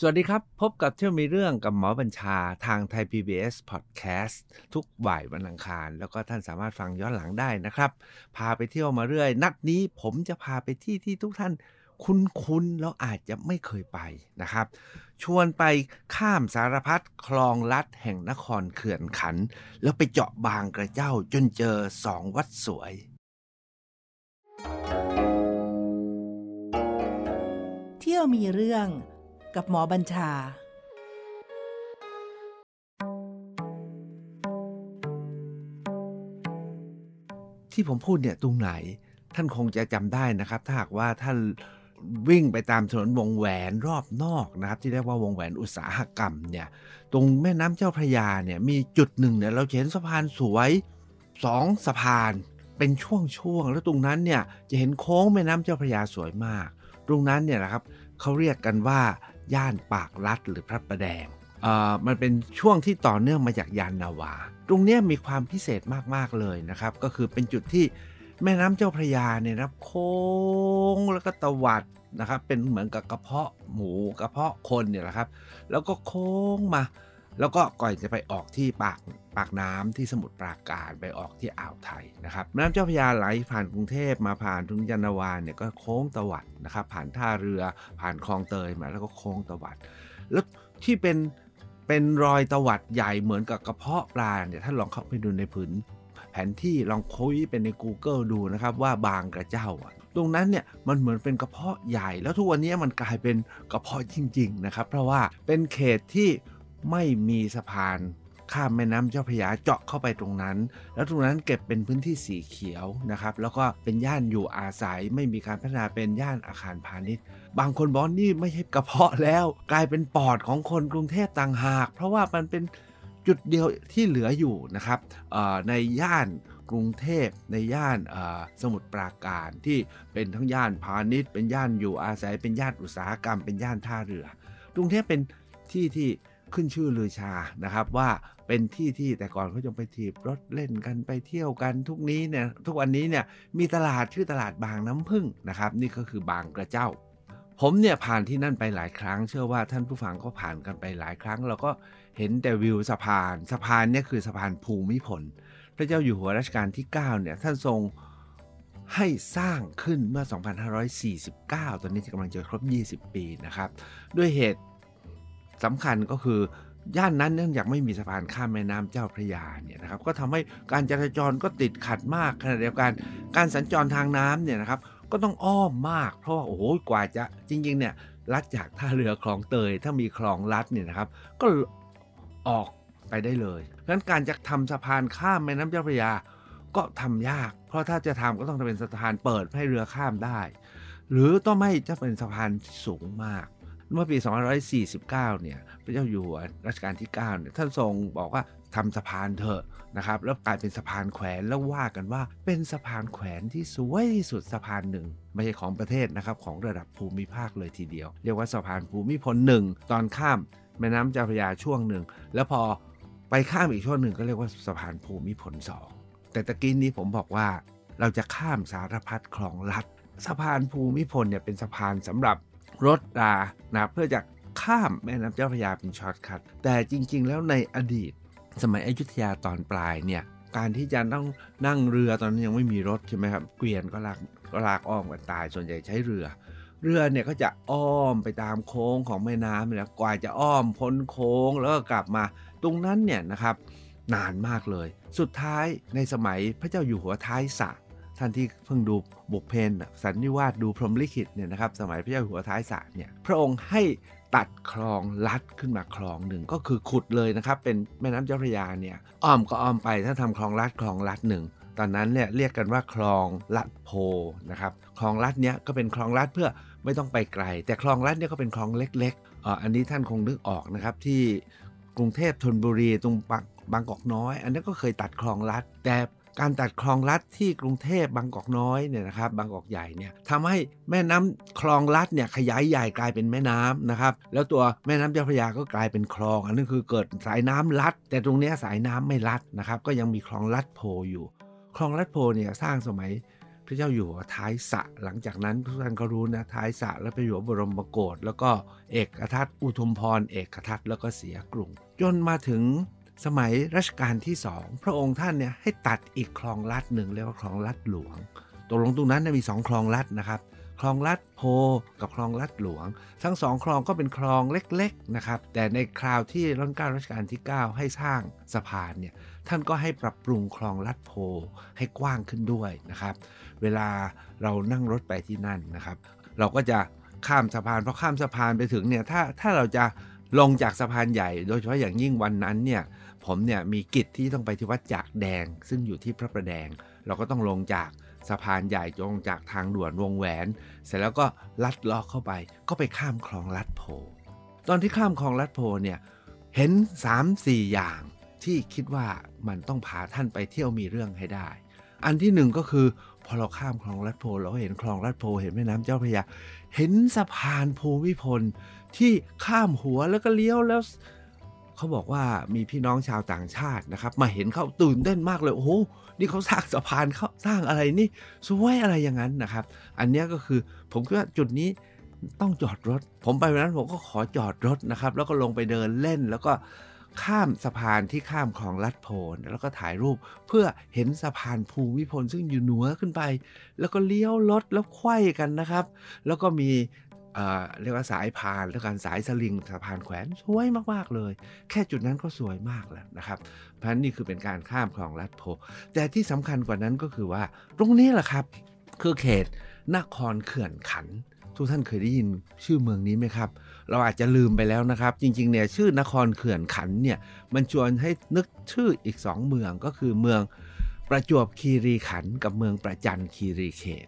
[0.00, 4.36] สวัสดีครับ พบกับเที่ยวมีเรื่องกับหมอบัญชาทางไทย PBS Podcast
[4.74, 7.90] ทุกบ่ายวันอังคาร แล้วก็ท่านสามารถฟังย้อนหลังได้นะครับ
[8.36, 11.52] พาไปเที่ยวมาเรื่อย นัดนี้ผมจะพาไปที่ที่ทุกท่าน
[12.04, 13.98] คุ้นๆแล้วอาจจะไม่เคยไป
[14.42, 14.66] นะครับ
[15.22, 15.62] ชวนไป
[16.16, 19.36] ข้ามสารพัดคลองลัดแห่งนครเขื่อนขัน
[19.82, 22.92] แล้วไปเจาะบางกระเจ้าจนเจอสองวัดสวย
[28.00, 28.88] เที่ยวมีเรื่อง
[29.56, 30.30] กับหมอบัญชา
[37.72, 38.70] ที่ผมพูดเนี่ยตรงไหน
[39.34, 41.38] ท่านคงจะจำได้นะครับ ถ้าหากว่าท่าน
[42.28, 46.66] วิ่งไปตามถนนวงแหวนรอบนอกนะครับ ที่เรียกว่าวงแหวนอุตสาหกรรมเนี่ย
[47.12, 50.70] ตรงแม่น้ำเจ้าพระยาเนี่ยมีจุดหนึ่งเนี่ยเราเห็นสะพานสวย
[51.44, 52.32] สองสะพาน
[52.78, 56.68] เป็นช่วงๆแล้วตรงนั้นเนี่ยจะเห็นโค้งแม่น้ำเจ้าพระยาสวยมาก
[57.08, 57.82] ตรงนั้นเนี่ยนะครับ
[58.20, 59.00] เขาเรียกกันว่า
[59.54, 61.26] ย่านปากลัดหรือพระประแดง
[62.06, 64.32] มันเป็นช่วงที่ต่อเนื่องมาจากยานนาวา
[64.68, 65.80] ตรงนี้มีความพิเศษ
[66.14, 67.84] มาก ๆ เลยนะครับ ก็คือเป็นจุดที่
[68.42, 70.12] แม่น้ำเจ้าพระยาเนี่ยนะครับโค้
[70.96, 71.82] งแล้วก็ตวัด
[72.20, 75.28] นะครับ เป็นเหมือนกับกระเพาะหมูกระเพาะคนเนี่ยแหละครับ
[75.70, 76.82] แล้วก็โค้งมา
[77.40, 78.98] แล้วก็ก่อนจะไปออกที่ปาก
[79.36, 87.62] ปากน้ำที่สมุทรปราการไปออกที่อ่าวไทยนะครับแม่น้ำเจ้าพระยาไหลผ่านกรุงเทพมาผ่านทุ่งยานนาวาเนี่ยก็โค้งตวัดนะครับผ่านท่าเรือ
[88.00, 89.76] ผ่านคลองเตยมาแล้วก็โค้งตวัด
[90.32, 90.44] แล้ว
[90.84, 91.16] ที่เป็น
[91.88, 95.70] เป็นรอยตวัดใหญ่เหมือนกับกระเพาะปลาเนี่ยท่านลองเข้าไปดูในผืน
[96.30, 99.68] แผนที่ลองคุยเป็นใน Google ดูนะครับว่าบางกระเจ้า
[100.16, 103.36] ตรงนั้นเนี่ยมันเหมือนเป็นกระเพาะใหญ่ แล้วทุกวันนี้มันกลายเป็น
[103.72, 106.28] กระเพาะจริง ๆ นะครับ เพราะว่าเป็นเขตที่
[106.90, 108.00] ไม่มีสะพาน
[108.52, 110.56] ข้ามแม่น้ำเจ้าพระยาเจาะเข้าไปตรงนั้น
[110.94, 117.22] แล้วตรงนั้นเก็บเป็นพื้นที่สีเขียวนะครับ แล้วก็เป็นย่านอยู่อาศัยไม่มีการพัฒนาเป็นย่านอาคารพาณิชย์
[117.58, 122.62] บางคนบอกนี่ไม่ใช่กระเพาะแล้ว กลายเป็นปอดของคนกรุงเทพต่างหาก เพราะว่ามันเป็น
[123.26, 124.98] จุดเดียวที่เหลืออยู่นะครับ
[125.68, 126.28] ในย่าน
[126.70, 127.98] กรุงเทพในย่าน
[128.62, 129.78] สมุทรปราการที่
[130.12, 134.26] เป็นทั้งย่านพาณิชย์ เป็นย่านอยู่อาศัยเป็นย่านอุตสาหกรรม เป็นย่านท่าเรือ
[134.76, 135.20] กรุงเทพเป็น
[135.72, 136.08] ที่ที่
[136.54, 137.32] ขึ้นชื่อลือชา
[137.64, 138.08] นะครับว่า
[138.46, 143.24] เป็นที่ที่แต่ก่อนเขาจะไปถีบรถเล่นกันไปเที่ยวกันทุกนี้เนี่ยทุกวันนี้เนี่ย
[143.58, 146.86] มีตลาดชื่อตลาดบางน้ำพึ่งนะครับ นี่ก็คือบางกระเจ้า
[147.60, 151.70] ผมเนี่ยผ่านที่นั่นไปหลายครั้ง เชื่อว่าท่านผู้ฟังก็ผ่านกันไปหลายครั้ง เราก็
[152.18, 155.22] เห็นแต่วิวสะพาน สะพานเนี่ยคือสะพานภูมิพล
[155.76, 157.80] พระเจ้าอยู่หัวรัชกาลที่9เนี่ยท่านทรง
[158.94, 160.24] ให้สร้างขึ้นเมื่อ
[161.68, 163.68] 2549 ตอนนี้กำลังจะครบ 20 ปีนะครับ
[164.16, 164.60] ด้วยเหตุ
[165.64, 166.40] สำคัญก็คือ
[166.96, 170.40] ย่านนั้นเนื่องจากไม่มีสะพานข้ามแม่น้ำเจ้าพระยาเนี่ยนะครับก็ทำให้
[170.72, 172.90] การจราจรก็ติดขัดมากขณะเดียวกัน
[173.36, 174.80] การสัญจรทางน้ำเนี่ยนะครับ
[175.12, 177.94] ก็ต้องอ้อมมาก เพราะว่าโอ้โหกว่าจะจริงๆเนี่ย
[178.32, 181.08] ลัดจากท่าเรือคลองเตย ถ้ามีคลองลัดเนี่ยนะครับ
[181.40, 181.46] ก็
[182.48, 182.68] ออก
[183.08, 186.10] ไปได้เลยเพราะนั้นการจะทำสะพานข้ามแม่น้ำเจ้าพระยา
[186.76, 190.40] ก็ทำยาก เพราะถ้าจะทำก็ต้องเป็นสะพานเปิดให้เรือข้ามได้
[191.12, 192.50] หรือต้องไม่จะเป็นสะพาน
[192.84, 193.46] สูงมาก
[193.92, 194.16] เมื่อปี
[194.80, 198.42] 2549 เนี่ย พระเจ้าอยู่หัวรัชกาลที่ 9 เนี่ย ท่านทรงบอกว่า
[198.74, 199.62] ทำสะพานเถอะ
[199.96, 210.38] นะครับ แล้วกลายเป็นสะพานแขวนแล้วว่ากันว่าเป็นสะพานแขวนที่สวยที่สุดสะพานหนึ่งไม่ใช่ของประเทศนะครับ ของระดับภูมิภาคเลยทีเดียว เรียกว่าสะพานภูมิพลหนึ่งตอนข้าม
[210.78, 212.02] แม่น้ำเจ้าพระยาช่วงหนึ่ง
[212.34, 212.60] แล้วพอ
[213.30, 215.88] ไปข้ามอีกช่วงหนึ่งก็เรียกว่าสะพานภูมิพลสอง
[216.32, 217.48] แต่ตะกี้นี้ผมบอกว่า
[218.00, 219.84] เราจะข้ามสารพัดคลองลัด
[220.26, 222.36] สะพานภูมิพลเนี่ยเป็นสะพานสำหรับ
[222.86, 223.34] รถรา
[223.74, 224.20] นะเพื่อจะ
[224.60, 228.12] ข้ามแม่น้ำเจ้าพระยาเป็น shortcut แต่จริง ๆ แล้วในอดีต
[228.62, 230.22] สมัยอยุธยาตอนปลายเนี่ย
[230.56, 231.26] การที่จะต้อง
[231.66, 234.18] นั่งเรือตอนนั้นยังไม่มีรถใช่ไหมครับเกวียนก็ลาก
[234.52, 236.26] ก็ลากอ้อมกันตายส่วนใหญ่ใช้เรือ
[236.82, 242.24] เรือเนี่ยก็จะอ้อมไปตามโค้งของแม่น้ำเนี่ยกว่าจะอ้อมพ้นโค้งแล้วก็กลับมา
[242.62, 243.54] ตรงนั้นเนี่ยนะครับ
[244.14, 247.70] นานมากเลย สุดท้ายในสมัยพระเจ้าอยู่หัวท้ายสระ
[248.18, 248.96] ท่านที่เพิ่งดู
[249.32, 249.70] บุกเพน
[250.02, 253.82] สันนิวาสดูพรหมลิขิตเนี่ยนะครับสมัยพระเจ้าหัวท้ายสระเนี่ยพระองค์ให้
[254.36, 261.44] ตัดคลองลัดขึ้นมาคลองหนึ่งก็คือขุดเลยนะครับ เป็นแม่น้ำเจ้าพระยาเนี่ยอ้อมก็อ้อมไปถ้าทำคลองลัดคลองลัดหนึ่ง
[261.78, 263.90] ตอนนั้นเนี่ยเรียกกันว่าคลองลัดโพ
[264.50, 266.48] นะครับคลองลัดเนี้ยก็เป็นคลองลัดเพื่อ
[266.84, 271.22] ไม่ต้องไปไกล แต่คลองลัดเนี่ยก็เป็นคลองเล็กๆอ,อ,อันนี้ท่านคงนึกออกนะครับที่
[271.98, 273.16] กรุงเทพธนบุรีตรง
[273.72, 275.96] บางกอกน้อย อันนี้นก็เคยตัดคลองลัดแต่
[276.40, 280.58] การตัดคลองลัดที่กรุงเทพบางกอกน้อยเนี่ยนะครับบางกอกใหญ่เนี่ยทำให้
[280.90, 291.24] แม่น้ำคลองลัดเนี่ยขยายใหญ่กลายเป็นแม่น้ำนะครับแล้วตัวแม่น้ำเจ้าพระยาก็กลายเป็นคลอง อันนี้คือเกิดสายน้ำลัด แต่ตรงนี้สายน้ำไม่ลัดนะครับก็ยังมีคลองลัดโพอยู่
[291.76, 293.12] คลองลัดโพเนี่ยสร้างสมัย
[293.66, 298.50] พระเจ้าอยู่หัวท้ายสระหลังจากนั้นทุกท่านก็รู้นะท้ายสระแล้วไปอยู่บรมโกศแล้วก็
[298.92, 301.70] เอกทัตอุทุมพรเอกทัตแล้วก็เสียกรุง
[302.00, 302.62] จนมาถึง
[303.24, 308.16] สมัยรัชกาลที่สองพระองค์ท่านเนี่ยให้ตัดอีกคลองลัดหนึ่งเรียกว่าคลองลัดหลวง
[308.68, 310.40] ตกลงตรงนั้นมีสองคลองลัดนะครับ
[310.80, 311.42] คลองลัดโพ
[312.00, 312.86] กับคลองลัดหลวง
[313.22, 318.20] ทั้งสองคลองก็เป็นคลองเล็กๆนะครับ แต่ในคราวที่รัชกาลรัชกาลที่ 9 ให้สร้าง
[318.54, 319.14] สะพานเนี่ย
[319.48, 321.12] ท่านก็ให้ปรับปรุงคลองลัดโพ
[321.78, 323.14] ให้กว้างขึ้นด้วยนะครับ
[323.62, 323.88] เวลา
[324.42, 325.96] เรานั่งรถไปที่นั่นนะครับ
[326.38, 326.78] เราก็จะ
[327.26, 329.84] ข้ามสะพานพอข้ามสะพานไปถึงเนี่ยถ้าถ้าเราจะ
[330.38, 332.82] ลงจากสะพานใหญ่ โดยเฉพาะอย่างยิ่งวันนั้นเนี่ย
[333.26, 336.68] ผมเนี่ยมีกิจที่ต้องไปที่วัดจากแดง ซึ่งอยู่ที่พระประแดง
[337.06, 337.90] เราก็ต้องลงจาก
[338.28, 340.46] สะพานใหญ่จงจากทางด่วนวงแหวน
[340.86, 341.26] เสร็จแล้วก็
[341.64, 342.32] ลัดลาะเข้าไป
[342.68, 343.82] ก็ไปข้ามคลองลัดโพ
[344.68, 345.98] ตอนที่ข้ามคลองลัดโพเนี่ย
[346.56, 346.70] เห็น
[347.22, 348.00] 3-4 อย่าง
[348.44, 349.06] ที่คิดว่า
[349.48, 351.48] มันต้องพาท่านไปเที่ยวมีเรื่องให้ได้
[352.04, 352.86] อันที่หนึ่งก็คือ
[353.26, 356.22] พอเราข้ามคลองลัดโพเราเห็นคลองลัดโพเห็นแม่น้ำเจ้าพระยา
[356.76, 358.42] เห็นสะพานภูมิพล
[358.96, 359.12] ที่
[359.44, 360.80] ข้ามหัวแล้วก็เลี้ยวแล้ว
[361.76, 362.22] เขาบอกว่า
[362.54, 365.70] มีพี่น้องชาวต่างชาตินะครับ มาเห็นเขาตื่นเต้นมากเลย โอ้โห
[366.18, 368.08] นี่เขาสร้างสะพานเขาสร้างอะไรนี่
[368.46, 369.64] สวยอะไรอย่างนั้นนะครับ
[369.98, 370.60] อันนี้ก็คือ
[370.92, 371.68] ผมคิดว่าจุดนี้
[372.40, 376.52] ต้องจอดรถ ผมไปวันนั้นผมก็ขอจอดรถนะครับ แล้วก็ลงไปเดินเล่นแล้วก็
[377.24, 380.16] ข้ามสะพานที่ข้ามคลองลัดโพนแล้วก็ถ่ายรูป
[380.46, 383.22] เพื่อเห็นสะพานภูมิพลซึ่งอยู่เหนือขึ้นไป
[383.80, 385.84] แล้วก็เลี้ยวรถแล้วไขว้กันนะครับ
[386.26, 386.70] แล้วก็มี
[387.82, 391.32] เรียกว่าสายพานแล้วกันสายสลิงสะพานแขวนสวยมากๆเลย
[391.70, 393.38] แค่จุดนั้นก็สวยมากแล้วนะครับ
[393.78, 395.42] เพราะนี่คือเป็นการข้ามคลองลัดโพ
[395.94, 397.42] แต่ที่สำคัญกว่านั้นก็คือว่า
[397.78, 398.44] ตรงนี้แหละครับ
[399.02, 399.46] คือเขต
[399.96, 401.06] นครเขื่อนขัน
[401.56, 402.28] ทุกท่านเคยได้ยิน
[402.64, 403.48] ชื่อเมืองนี้ไหมครับ
[403.90, 407.18] เราอาจจะลืมไปแล้วนะครับ จริงๆเนี่ยชื่อนครเขื่อนขันเนี่ย
[407.54, 410.40] มันชวนให้นึกชื่ออีก 2 เมืองก็คือเมือง
[411.10, 414.06] ประจวบคีรีขันกับเมืองประจันคีรีเขต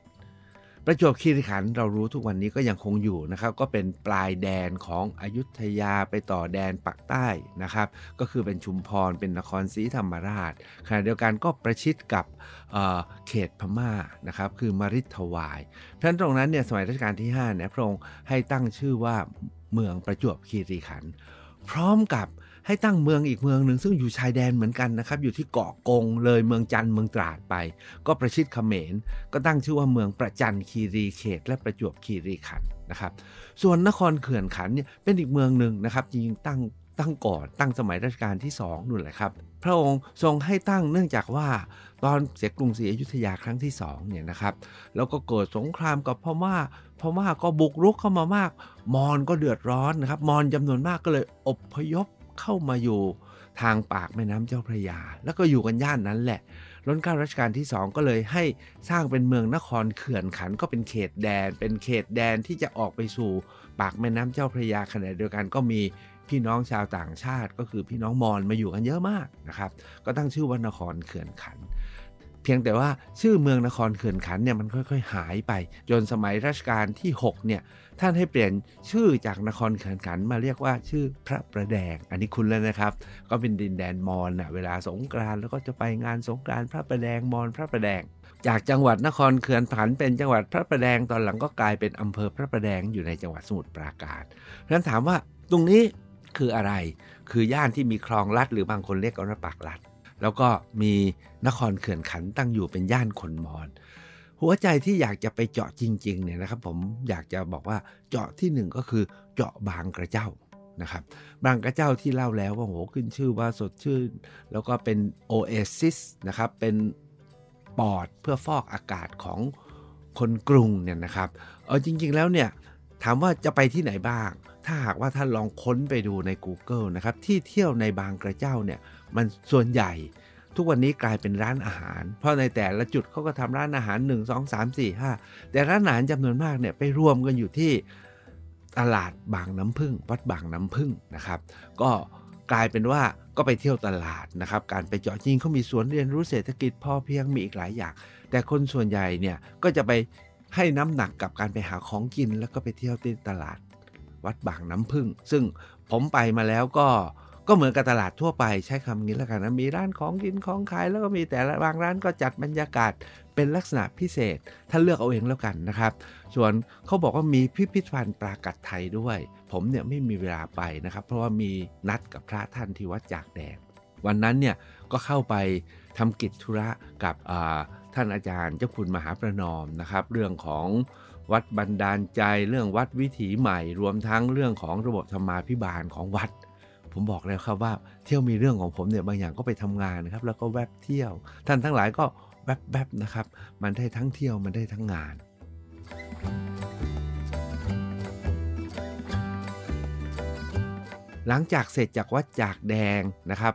[0.88, 7.28] ประจวบคีรีขันธ์เรารู้ทุกวันนี้ก็ยังคงอยู่นะครับ ก็เป็นปลายแดนของอยุธยาไปต่อแดนปักใต้
[7.62, 7.88] นะครับ
[8.20, 10.52] ก็คือเป็นชุมพรเป็นนครศรีธรรมราช
[10.86, 12.24] ขณะเดียวกันก็ประชิดกับ
[12.72, 13.92] เเขตพม่า
[14.28, 15.60] นะครับ คือมริทวาย
[15.92, 19.16] เพราะฉะนั้นตรงนั้นเนี่ยสมัยรัชกาลที่5เนี่ยพระองค์ให้ตั้งชื่อว่า
[19.72, 21.12] เมืองประจวบคีรีขันธ์
[21.68, 22.28] พร้อมกับ
[22.66, 27.54] ให้ตั้งเมืองอีกเมืองหนึ่งซึ่งอยู่ชายแดนเหมือนกันนะครับ อยู่ที่เกาะกงเลยเมืองจันเมืองตราดไป
[28.06, 28.94] ก็ประชิดเขมร
[29.32, 33.12] ก็ตั้งชื่อว่าเมืองประจันคีรีเขต และประจวบคีรีขันนะครับ
[33.62, 36.60] ส่วนนครเขื่อนขันเนี่ยเป็นอีกเมืองหนึ่งนะครับจริงตั้ง
[37.00, 39.30] ตั้งก่อนตั้งสมัยรัชกาลที่2นู่นแหละครับ
[39.64, 41.48] พระองค์ทรงให้ตั้งเนื่องจากว่า
[42.04, 44.54] ตอนเสียกรุงศรีอยุธยาครั้งที่2เนี่ยนะครับ
[44.96, 46.56] แล้วก็เกิดสงครามกับพม่า
[47.00, 48.50] พม่าก็บุกรุกเข้ามามาก
[48.94, 52.06] มอญก็เดือดร้อนนะครับมอญจำนวนมากก็เลยอบพยพ
[52.40, 53.02] เข้ามาอยู่
[53.60, 56.40] ทางปากแม่น้ำเจ้าพระยา แล้วก็อยู่กันย่านนั้นแหละ
[56.88, 58.44] รัชกาลรัชกาลที่ 2 ก็เลยให้
[58.90, 63.30] สร้างเป็นเมืองนครเขื่อนขันก็เป็นเขตแดน เป็นเขตแดนที่จะออกไปสู่
[63.80, 65.80] ปากแม่น้ำเจ้าพระยาขณะเดียวกันก็มี
[66.28, 69.70] พี่น้องชาวต่างชาติ ก็คือพี่น้องมอญมาอยู่กันเยอะมากนะครับ
[70.04, 71.58] ก็ตั้งชื่อว่านครเขื่อนขัน
[72.42, 72.88] เพียงแต่ว่า
[73.20, 75.52] ชื่อเมืองนครเขื่อนขันเนี่ยมันค่อย ๆ หายไป
[75.90, 77.62] จนสมัยรัชกาลที่6เนี่ย
[78.00, 78.52] ท่านให้เปลี่ยน
[78.90, 82.92] ชื่อจากนครขื่อนขันมาเรียกว่าชื่อพระประแดง อันนี้คุณแล้วนะครับ
[83.30, 88.02] ก็เป็นดินแดนมอญนะเวลาสงกรานต์แล้วก็จะไปงานสงกรานต์พระประแดงมอญพระประแดง
[88.46, 94.22] จากจังหวัดนครเขื่อนขันเป็นจังหวัดพระประแดงตอนหลังก็กลายเป็นอำเภอพระประแดงอยู่ในจังหวัดสมุทรปราการ
[94.60, 95.16] เพราะฉะนั้นถามว่า
[95.50, 95.82] ตรงนี้
[96.36, 96.72] คืออะไร
[97.30, 99.80] คือย่านที่มีคลองลัดหรือบางคนเรียกว่าปากลัด
[100.22, 100.48] แล้วก็
[100.82, 100.94] มี
[101.46, 103.68] นครเขื่อนขันตั้งอยู่เป็นย่านคนมอญ
[104.40, 106.76] หัวใจที่อยากจะไปเจาะจริงๆเนี่ยนะครับผม
[107.08, 107.78] อยากจะบอกว่า
[108.10, 110.26] เจาะที่หนึ่งก็คือเจาะบางกระเจ้า
[110.82, 111.02] นะครับ
[111.44, 114.10] บางกระเจ้าที่เล่าแล้วว่าโหขึ้นชื่อว่าสดชื่น
[114.52, 116.74] แล้วก็เป็นโอเอซิสนะครับเป็น
[117.78, 119.40] ปอดเพื่อฟอกอากาศของ
[120.18, 121.28] คนกรุงเนี่ยนะครับ
[121.66, 122.48] เออจริง ๆแล้วเนี่ย
[123.02, 124.30] ถามว่าจะไปที่ไหนบ้าง
[124.66, 128.80] ถ้าหากว่าท่านลองค้นไปดูใน Google นะครับที่เที่ยวในบางกระเจ้าเนี่ย
[129.16, 129.92] มันส่วนใหญ่
[130.56, 137.72] ทุกวันนี้กลายเป็นร้านอาหาร เพราะในแต่ละจุดเขาก็ทำร้านอาหาร 1 2 3 4 5 แต่ร้านอาหารจำนวนมากเนี่ยไปรวมกันอยู่ที่
[138.78, 141.40] ตลาดบางน้ำพึ่ง วัดบางน้ำพึ่งนะครับ
[141.80, 141.90] ก็
[142.52, 143.02] กลายเป็นว่า
[143.36, 147.92] ก็ไปเที่ยวตลาดนะครับ การไปเจาะจริงเขามีสวนเรียนรู้เศรษฐกิจพอเพียงมีอีกหลายอย่าง
[148.30, 149.92] แต่คนส่วนใหญ่เนี่ยก็จะไป
[150.54, 153.58] ให้น้ำหนักกับการไปหาของกิน แล้วก็ไปเที่ยวที่ตลาด
[154.24, 155.42] วัดบางน้ำพึ่ง ซึ่ง
[155.90, 156.88] ผมไปมาแล้วก็
[157.48, 162.92] ก็เหมือนกับตลาดทั่วไปใช้คำนี้แล้วกันนะมีร้านของกินของขายแล้วก็มีแต่ละบางร้านก็จัดบรรยากาศ
[163.34, 164.38] เป็นลักษณะพิเศษ
[164.70, 165.92] ท่านเลือกเอาเองแล้วกันนะครับ
[166.34, 166.52] ส่วน
[166.86, 169.18] เขาบอกว่ามีพิพิธภัณฑ์ปรากัดไทยด้วย
[169.52, 171.52] ผมเนี่ยไม่มีเวลาไปนะครับ เพราะว่ามี
[171.88, 173.56] นัดกับพระท่านที่วัดจากแดง
[174.06, 174.56] วันนั้นเนี่ย
[174.92, 175.34] ก็เข้าไป
[175.98, 176.68] ทำกิจธุระ
[177.04, 177.14] กับ
[177.94, 180.66] ท่านอาจารย์เจ้าคุณมหาประนอมนะครับ เรื่องของ
[181.32, 186.30] วัดบันดาลใจเรื่องวัดวิถีใหม่ รวมทั้งเรื่องของระบบธรรมาภิบาลของวัด
[186.98, 187.72] ผมบอกแล้วครับว่า
[188.04, 191.12] เที่ยวมีเรื่องของผมเนี่ยบางอย่างก็ไปทำงานนะครับ แล้วก็แวบเที่ยว
[191.46, 192.04] ท่านทั้งหลายก็
[192.44, 193.26] แวบๆนะครับ
[193.62, 195.14] มันได้ทั้งเที่ยวมันได้ทั้งงาน
[201.28, 203.54] หลังจากเสร็จจากวัดจากแดงนะครับ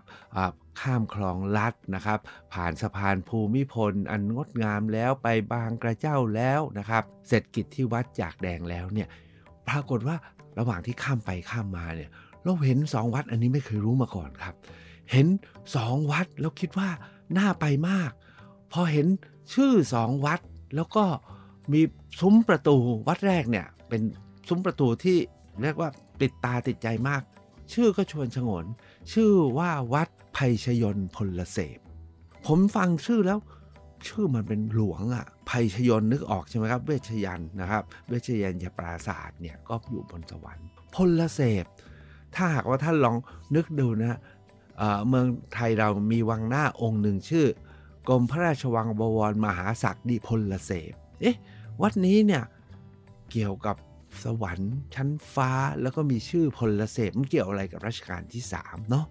[0.82, 2.20] ข้ามคลองลัดนะครับ
[2.54, 9.08] ผ่านสะพานภูมิพล อันงดงามแล้วไปบางกระเจ้าแล้วนะครับ เสร็จกิจที่วัดจากแดงแล้วเนี่ย
[9.68, 10.16] ปรากฏว่า
[10.60, 12.10] ระหว่างที่ข้ามไปข้ามมาเนี่ย
[12.44, 14.56] เราเห็นสองวัดอันนี้ไม่เคยรู้มาก่อนครับ
[15.12, 15.28] เห็น
[15.76, 16.90] สองวัดแล้วคิดว่า
[17.38, 18.12] น่าไปมาก
[18.72, 19.08] พอเห็น
[19.54, 20.40] ชื่อสองวัด
[20.76, 21.04] แล้วก็
[21.74, 21.82] มี
[22.20, 22.76] ซุ้มประตู
[23.08, 24.02] วัดแรกเนี่ย เป็น
[24.48, 25.18] ซุ้มประตูที่
[25.62, 25.90] เรียกว่า
[26.22, 27.22] ติดตาติดใจมาก
[27.74, 28.66] ชื่อก็ชวนชงน
[29.14, 31.80] ชื่อว่าวัดภัยชยนพลเสพ
[32.46, 33.40] ผมฟังชื่อแล้ว
[34.08, 41.66] ชื่อมันเป็นหลวงอะ่ะภัยชยนนึกออกใช่ไหมครับ เวชยันนะครับ เวชยันยปราศาสตร์เนี่ยก็อยู่บนสวรรค์พลเสพ
[42.36, 43.16] ถ้าหากว่าท่านลอง
[43.56, 44.20] นึกดูนะ
[45.08, 47.46] เมืองไทยเรามีวังหน้าองค์หนึ่งชื่อ
[48.08, 51.36] กรมพระราชวังบวรมหาศักดิพลเสพเอ๊ะ
[51.82, 52.44] วัดนี้เนี่ย
[53.32, 53.76] เกี่ยวกับ
[54.24, 59.06] สวรรค์ชั้นฟ้าแล้วก็มีชื่อพลเสพมันเกี่ยวอะไรกับรัชกาลที่3เนาะ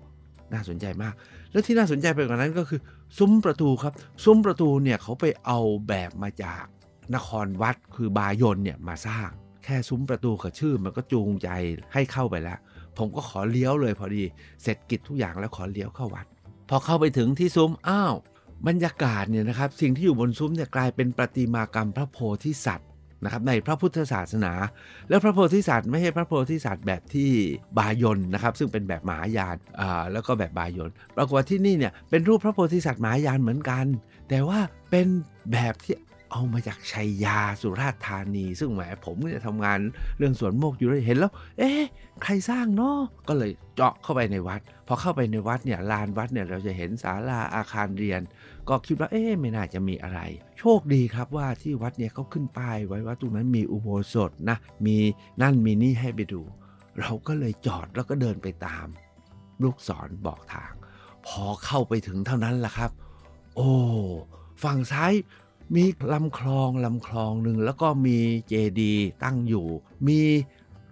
[0.52, 1.14] น่าสนใจมาก
[1.50, 2.80] แล้วที่น่าสนใจไปกว่านั้นก็คือ
[3.18, 3.92] ซุ้มประตูครับ
[4.24, 5.58] ซุ้มประตูเนี่ยเขาไปเอา
[5.88, 6.64] แบบมาจาก
[7.14, 9.28] นครวัดคือบายนเนี่ยมาสร้าง
[9.64, 11.48] แค่ซุ้มประตูกับชื่อมันก็จูงใจ
[11.92, 12.58] ให้เข้าไปแล้ว
[13.00, 14.22] ผมก็ขอเลี้ยวเลยพอดี
[14.62, 16.26] เสร็จกิจทุกอย่างแล้วขอเลี้ยวเข้าวัด
[16.68, 18.14] พอเข้าไปถึงที่ซุ้มอ้าว
[18.68, 22.88] บรรยากาศเนี่ยนะครับสิ่งที่อยู่บนซุ้มเนี่ยกลายเป็นประติมากรรมพระโพธิสัตว์
[23.24, 24.52] นะครับในพระพุทธศาสนา
[25.08, 27.30] แล้วพระโพธิสัตว์ไม่ใช่พระโพธิสัตว์แบบที่
[27.78, 33.86] บายนนะครับ ซึ่งเป็นแบบมหายานอ่าแล้วก็แบบบายนปรากฏว่าที่นี่เนี่ยเป็นรูปพระโพธิสัตว์มหายานเหมือนกัน
[34.28, 34.58] แต่ว่า
[34.90, 35.06] เป็น
[35.52, 35.96] แบบที่
[36.30, 39.78] เอามาจากชัยยาสุราษฎร์ธานี ซึ่งแหมผมเนี่ยทำงาน
[40.18, 41.82] เรื่องสวนโมกอยู่เลยเห็นแล้ว เอ๊ะ
[42.22, 48.20] ใครสร้างเนาะก็เลยเจาะเข้าไปในวัด พอเข้าไปในวัดเนี่ยลานวัดเนี่ยเราจะเห็นศาลาอาคารเรียน
[48.68, 50.20] ก็คิดว่าเอ๊ะไม่น่าจะมีอะไร
[50.58, 54.56] โชคดีครับว่าที่วัดเนี่ยเขาขึ้นป้ายไว้ว่าตรงนั้นมีอุโบสถนะ
[54.86, 54.98] มี
[55.42, 56.42] นั่นมีนี่ให้ไปดู
[57.00, 58.86] เราก็เลยจอดแล้วก็เดินไปตาม
[59.62, 60.72] ลูกศรบอกทาง
[61.26, 62.90] พอเข้าไปถึงเท่านั้นแหละครับ
[63.56, 63.70] โอ้
[64.62, 65.12] ฝั่งซ้าย
[65.74, 69.66] มีลำคลองลำคลองหนึ่งแล้วก็มีเจดีตั้งอยู่
[70.08, 70.20] มี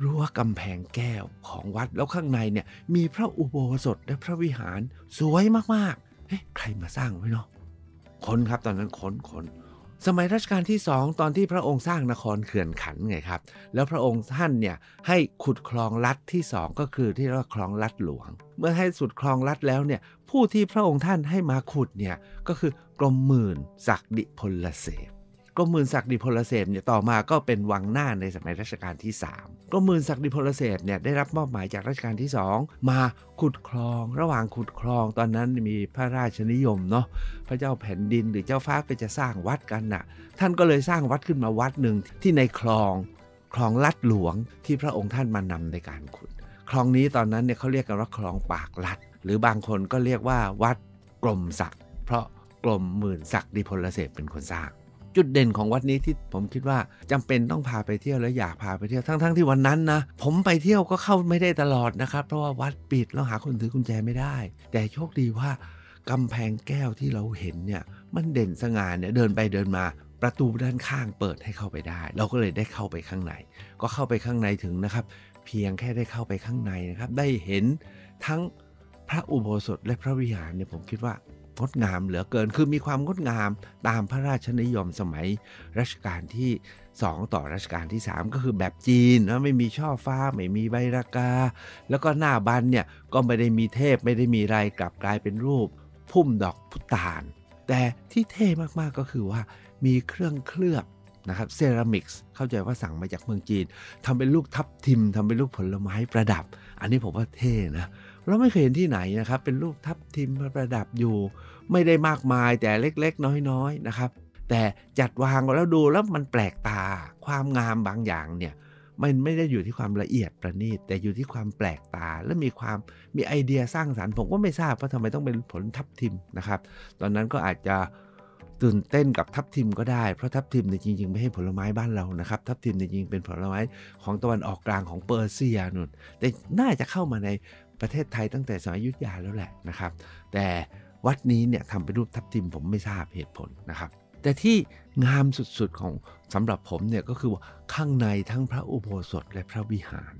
[0.02, 4.80] รั้วกำแพงแก้วของวัดแล้วข้างในเนี่ย มีพระอุโบสถและพระวิหาร
[5.18, 5.44] สวย
[5.74, 7.46] มากๆเฮ้ใครมาสร้างไว้เนาะ
[8.26, 9.44] คนครับตอนนั้นคนคน
[10.06, 13.40] สมัยรัชกาลที่สองตอนที่พระองค์สร้างนครเขื่อนขันไงครับ
[13.74, 14.76] แล้วพระองค์ท่านเนี่ย
[15.08, 18.28] ให้ขุดคลองลัดที่สองก็คือที่เรียกว่าคลองลัดหลวง
[18.58, 20.00] เมื่อให้สุดคลองลัดแล้วเนี่ย
[20.30, 22.16] ผู้ที่พระองค์ท่านให้มาขุดเนี่ย
[22.48, 25.17] ก็คือกรมหมื่นศักดิพลเสพ
[25.58, 29.12] กรมหมื่นศักดิพลเสพเนี่ยต่อมาก็เป็นวังหน้าในสมัยรัชกาลที่
[29.42, 33.00] 3กรมหมื่นศักดิพลเสพเนี่ยได้รับมอบหมายจากรัชกาลที่ 2 มา
[33.40, 37.06] ขุดคลองระหว่างขุดคลองตอนนั้นมีพระราชนิยมเนาะ
[37.48, 40.04] พระเจ้าแผ่นดินหรือเจ้าฟ้าก็จะสร้างวัดกันน่ะ
[40.38, 42.94] ท่านก็เลยสร้างวัดขึ้นมาวัดหนึ่งที่ในคลอง
[43.54, 44.34] คลองลัดหลวง
[44.64, 46.30] ที่พระองค์ท่านมานำในการขุด
[46.70, 50.76] คลองนี้ตอนนั้นเนี่ยเขาเรียกกันว่าคลองปากลัด หรือบางคนก็เรียกว่าวัด
[51.22, 52.24] กลมศักดิ์เพราะ
[52.64, 54.70] กลมหมื่นศักดิพลเสพเป็นคนสร้าง
[55.16, 56.78] จุดเด่นของวัดนี้ที่ผมคิดว่า
[57.10, 64.36] จำเป็นต้องพาไปเที่ยวและอยากพาไปเที่ยวทั้งๆทที่วันนั้นนะผมไปเที่ยวก็เข้าไม่ได้ตลอดนะครับ เพราะว่าวัดปิดแล้วหาคนถือกุญแจไม่ได้
[64.72, 65.50] แต่โชคดีว่า
[66.10, 67.82] กำแพงแก้วที่เราเห็นเนี่ย
[68.14, 69.84] มันเด่นสง่าเนี่ยเดินไปเดินมา
[70.22, 73.32] ประตูด้านข้างเปิดให้เข้าไปได้ เราก็เลยได้เข้าไปข้างใน
[73.80, 75.04] ก็เข้าไปข้างในถึงนะครับ
[75.46, 77.64] เพียงแค่ได้เข้าไปข้างในนะครับ ได้เห็น
[78.26, 78.40] ทั้ง
[79.08, 81.14] พระอุโบสถและพระวิหารเนี่ยผมคิดว่า
[81.60, 83.50] งดงามเหลือเกิน คือมีความงดงาม
[83.88, 85.26] ตามพระราชนิยมสมัย
[85.78, 86.50] รัชกาลที่
[86.92, 91.30] 2 ต่อรัชกาลที่ 3 ก็คือแบบจีนนะไม่มีช่อฟ้า ไม่มีใบรากา
[91.90, 95.68] แล้วก็หน้าบันเนี่ยก็ไม่ได้มีเทพไม่ได้มีไรกลับกลายเป็นรูป
[96.10, 97.22] พุ่มดอกพุตาน
[97.68, 97.80] แต่
[98.12, 98.48] ที่เท่
[98.80, 99.40] มากๆก็คือว่า
[99.84, 100.84] มีเครื่องเคลือบ
[101.28, 103.64] นะครับเซรามิกส์เข้าใจว่าสั่งมาจากเมืองจีน
[104.04, 106.44] ทำเป็นลูกทับทิมทำเป็นลูกผลไม้ประดับ
[106.80, 107.86] อันนี้ผมว่าเท่นะ
[108.28, 111.16] เราไม่เคยเห็นที่ไหนนะครับ เป็นรูปทับทิมประดับอยู่
[111.72, 114.10] ไม่ได้มากมายแต่เล็กๆ น้อยๆนะครับ
[114.50, 114.62] แต่
[115.00, 116.82] จัดวางแล้วดูแล้วมันแปลกตา
[117.26, 118.54] ความงามบางอย่างเนี่ย
[119.02, 122.76] มันไม่ได้อยู่ที่ความละเอียดประณีตแต่อยู่ที่ความแปลกตาและมีความ
[123.16, 126.60] มีไอเดียสร้างสารรค์ผมก็ไม่ทราบว่าทำไมต้องเป็นผลทับทิมนะครับ
[127.00, 127.76] ตอนนั้นก็อาจจะ
[128.62, 133.60] ตื่นเต้นกับทับทิมก็ได้เพราะทับทิมเนี่ยจริงๆไม่ใช่ผลไม้บ้านเรานะครับทับทิมเนี่ยจริงเป็นผลไม้
[134.02, 136.26] ของตะวันออกกลางของเปอร์เซียนุ่นแต่
[136.60, 137.28] น่าจะเข้ามาใน
[137.80, 139.90] ประเทศไทยตั้งแต่สมัยยุทธยาแล้วแหละนะครับ
[140.32, 140.46] แต่
[141.06, 143.90] วัดนี้เนี่ยทำเป็นรูปทับทิมผมไม่ทราบเหตุผลนะครับ
[144.22, 144.56] แต่ที่
[145.04, 145.26] งาม
[145.58, 145.92] สุดๆของ
[146.34, 147.42] สำหรับผมเนี่ยก็คือว่า
[147.74, 150.14] ข้างในทั้งพระอุโบสถและพระวิหาร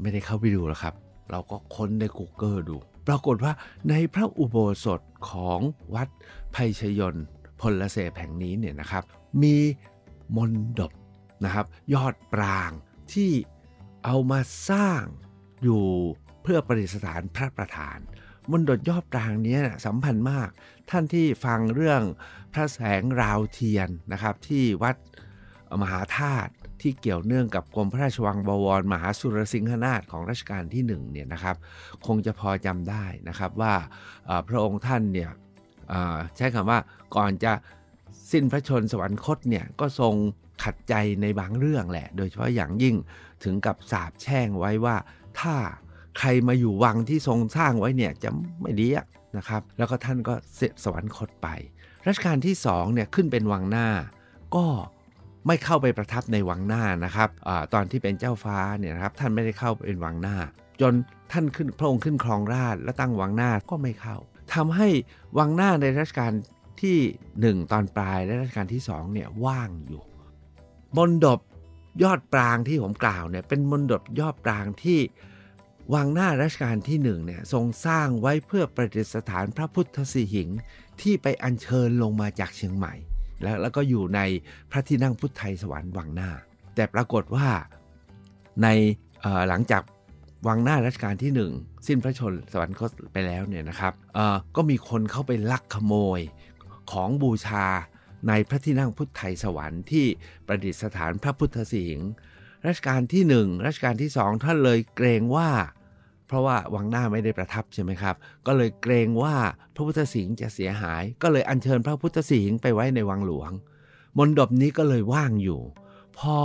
[0.00, 0.94] ไม่ได้เข้าไปดูหรอกครับ
[1.30, 3.52] เราก็ค้นใน Google ดู ปรากฏว่า
[3.90, 5.60] ในพระอุโบสถของ
[5.94, 6.08] วัด
[6.54, 7.16] ภัยชยน
[7.60, 9.04] พลเสพแห่งนี้เนี่ยนะครับ
[9.42, 9.56] มี
[10.36, 10.92] มนดบ
[11.44, 12.70] นะครับ ยอดปราง
[13.12, 13.30] ที่
[14.04, 15.02] เอามาสร้าง
[15.62, 15.86] อยู่
[16.46, 17.98] เพื่อประดิษฐานพระประธาน
[18.50, 20.48] มนดบยอดปรางนี้สัมพันธ์มาก
[20.90, 22.02] ท่านที่ฟังเรื่อง
[22.52, 24.96] พระแสงราวเทียนนะครับ ที่วัด
[25.82, 31.56] มหาธาตุที่เกี่ยวเนื่องกับกรมพระราชวังบวร มหาสุรสิงหนาถของรัชกาลที่1เนี่ยนะครับ
[32.06, 33.74] คงจะพอจำได้นะครับว่า
[34.48, 35.30] พระองค์ท่านเนี่ย
[36.36, 36.78] ใช้คำว่า
[37.16, 37.52] ก่อนจะ
[38.32, 40.14] สิ้นพระชนสวรรคตเนี่ยก็ทรง
[40.64, 42.96] ขัดใจในบางเรื่องแหละ โดยเฉพาะอย่างยิ่ง
[43.44, 44.96] ถึงกับสาบแช่งไว้ว่า
[45.40, 45.56] ถ้า
[46.18, 48.30] ใครมาอยู่วังที่ทรงสร้างไว้เนี่ยจะ
[48.60, 48.88] ไม่ดี
[49.36, 51.48] นะครับ แล้วก็ท่านก็เสด็จสวรรคตไป
[52.06, 53.88] รัชกาลที่สองเนี่ยขึ้นเป็นวังหน้า
[54.56, 54.66] ก็
[55.46, 60.36] ไม่เข้าไปประทับในวังหน้านะครับอตอนที่เป็นเจ้าฟ้าเนี่ยนะครับท่านไม่ได้เข้าเป็นวังหน้า
[60.80, 60.92] จน
[61.32, 64.16] ท่านขึ้นพระองค์ขึ้นครองราชและตั้งวังหน้าก็ไม่เข้า
[64.54, 64.88] ทำให้
[65.38, 66.32] วังหน้าในรัชกาล
[66.82, 70.02] ที่ 1 ตอนปลายและรัชกาลที่2เนี่ยว่างอยู่
[70.96, 71.40] มนดบ
[72.02, 74.98] ยอดปรางที่ผมกล่าวเนี่ยเป็นมนดบยอดปรางที่
[75.94, 80.48] วังหน้ารัชกาลที่1เนี่ยทรงสร้างไว้เพื่อประดิษฐานพระพุทธสีหิง
[81.00, 82.94] ที่ไปอัญเชิญลงมาจากเชียงใหม่
[83.42, 84.20] แล้วแล้วก็อยู่ใน
[84.70, 86.30] พระที่นั่งพุทธไทยสวรรค์วังหน้า
[86.74, 87.48] แต่ปรากฏว่า
[88.62, 88.68] ใน
[89.48, 89.82] หลังจาก
[90.48, 93.92] วังหน้ารัชกาลที่ 1 สิ้นพระชนสวรรคตไปแล้วเนี่ยนะครับ
[94.56, 96.20] ก็มีคนเข้าไปลักขโมย
[96.92, 97.66] ของบูชา
[98.28, 100.06] ในพระที่นั่งพุทธไทยสวรรค์ที่
[100.46, 102.12] ประดิษฐานพระพุทธสิหิงค์
[102.66, 105.50] รัชกาลที่ 1 รัชกาลที่ 2 ท่านเลยเกรงว่า
[106.26, 109.36] เพราะว่าวังหน้าไม่ได้ประทับใช่ไหมครับ ก็เลยเกรงว่า
[109.74, 113.50] พระพุทธสิงค์จะเสียหาย ก็เลยอัญเชิญพระพุทธสิงค์ไปไว้ในวังหลวง
[114.18, 115.60] มณฑปนี้ก็เลยว่างอยู่
[116.18, 116.36] พอ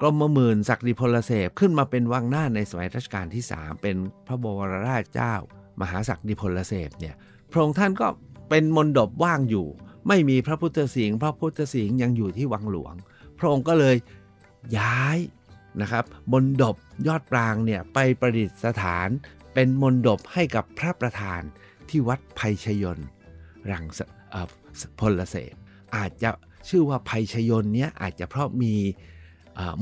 [0.00, 5.34] กรมหมื่นศักดิพลเสพขึ้นมาเป็นวังหน้าในสมัยรัชกาลที่ 3 เป็นพระบวรราชเจ้า
[5.80, 7.14] มหาศักดิพลเสพเนี่ย
[7.50, 8.06] พระองค์ท่านก็
[8.48, 9.66] เป็นมณฑปว่างอยู่
[10.08, 12.94] ไม่มีพระพุทธสิงห์พระพุทธสิงห์ยังอยู่ที่วังหลวง
[13.38, 13.96] พระองค์ก็เลย
[14.78, 15.18] ย้าย
[15.80, 16.76] นะครับมณฑป
[17.06, 18.50] ยอดปรางเนี่ยไปประดิษ
[18.82, 19.08] ฐาน
[19.54, 21.40] เป็นมณฑปให้กับพระประธาน
[21.88, 22.98] ที่วัดภัยชยน
[23.70, 23.84] รัง
[24.80, 25.54] สพลเสพ
[25.96, 26.30] อาจจะ
[26.68, 28.74] ชื่อว่าภัยชยน์เนี้ยอาจจะเพราะมี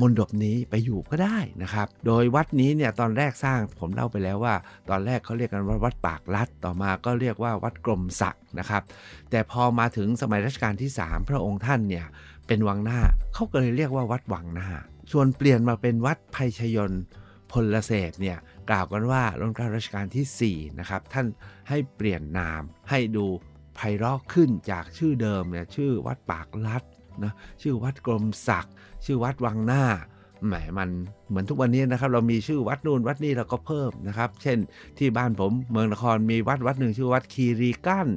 [0.00, 4.54] มณฑปนี้ไปอยู่ก็ได้นะครับ โดยวัดนี้เนี่ยตอนแรกสร้างผมเล่าไปแล้วว่า
[4.90, 8.82] ตอนแรกเขาเรียกกันว่าวัดปากลัด ต่อมาก็เรียกว่าวัดกรมศักดิ์นะครับ
[9.30, 12.06] แต่พอมาถึงสมัยรัชกาลที่ 3 พระองค์ท่านเนี่ย
[12.46, 13.00] เป็นวังหน้า
[13.34, 14.68] เขาก็เลยเรียกว่าวัดวังหน้า
[15.12, 16.92] ส่วนเปลี่ยนมาเป็นวัดภัยชยน
[17.52, 18.38] พลเสพเนี่ย
[18.70, 21.26] กล่าวกันว่ารัชกาลรัชกาลที่4นะครับท่าน
[21.68, 23.26] ให้เปลี่ยนนามให้ดู
[23.76, 26.82] ไพเราะขึ้นจากชื่อเดิมเนี่ยชื่อวัดปากลัด
[27.24, 29.84] นะชื่อวัดกรมศักดิ์ชื่อวัดวังหน้า
[30.46, 30.90] แหมมัน
[31.28, 34.58] เหมือนทุกวันนี้นะครับ เรามีชื่อวัดนู่นวัดนี่เราก็เพิ่มนะครับ เช่น
[34.98, 38.08] ที่บ้านผมเมืองนครมีวัดวัดหนึ่งชื่อวัดคีรีกั้น